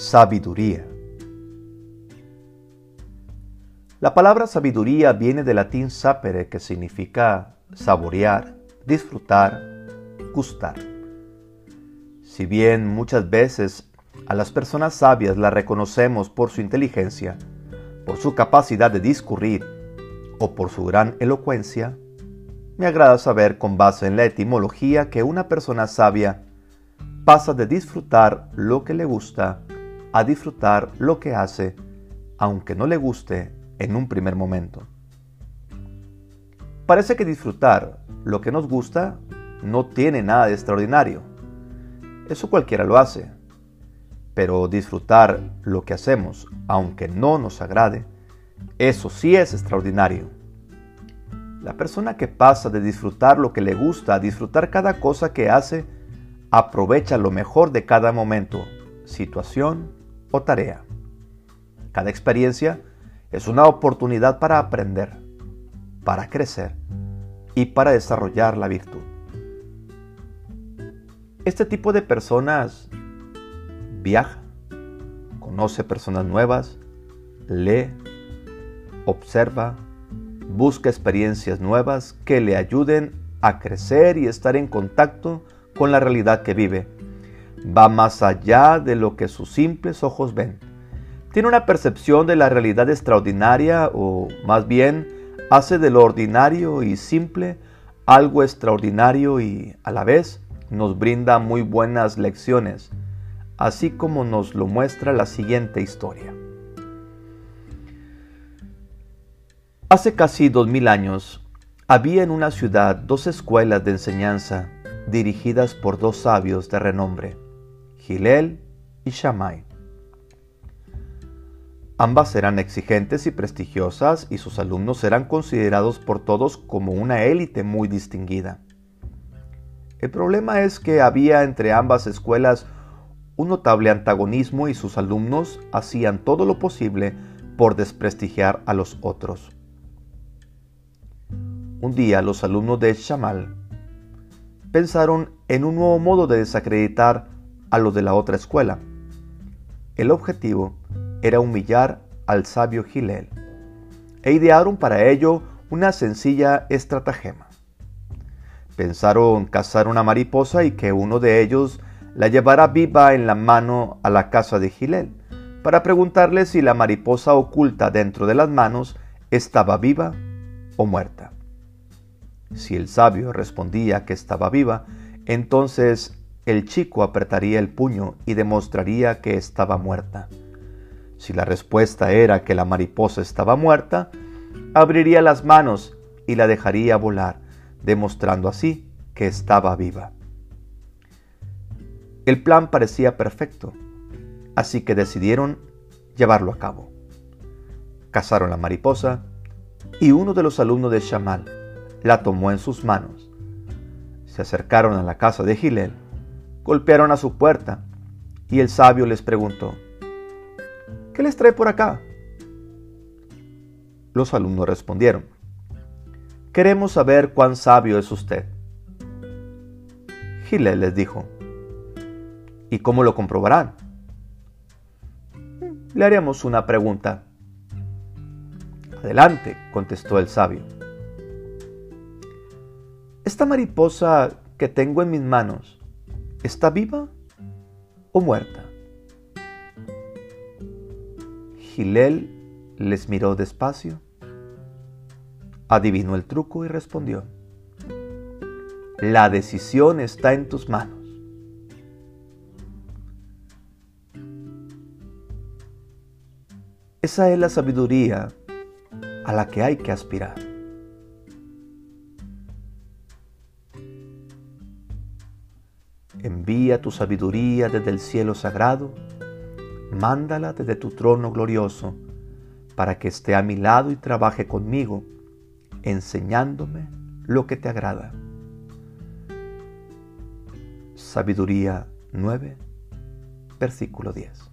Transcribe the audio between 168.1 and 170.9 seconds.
de las manos estaba viva o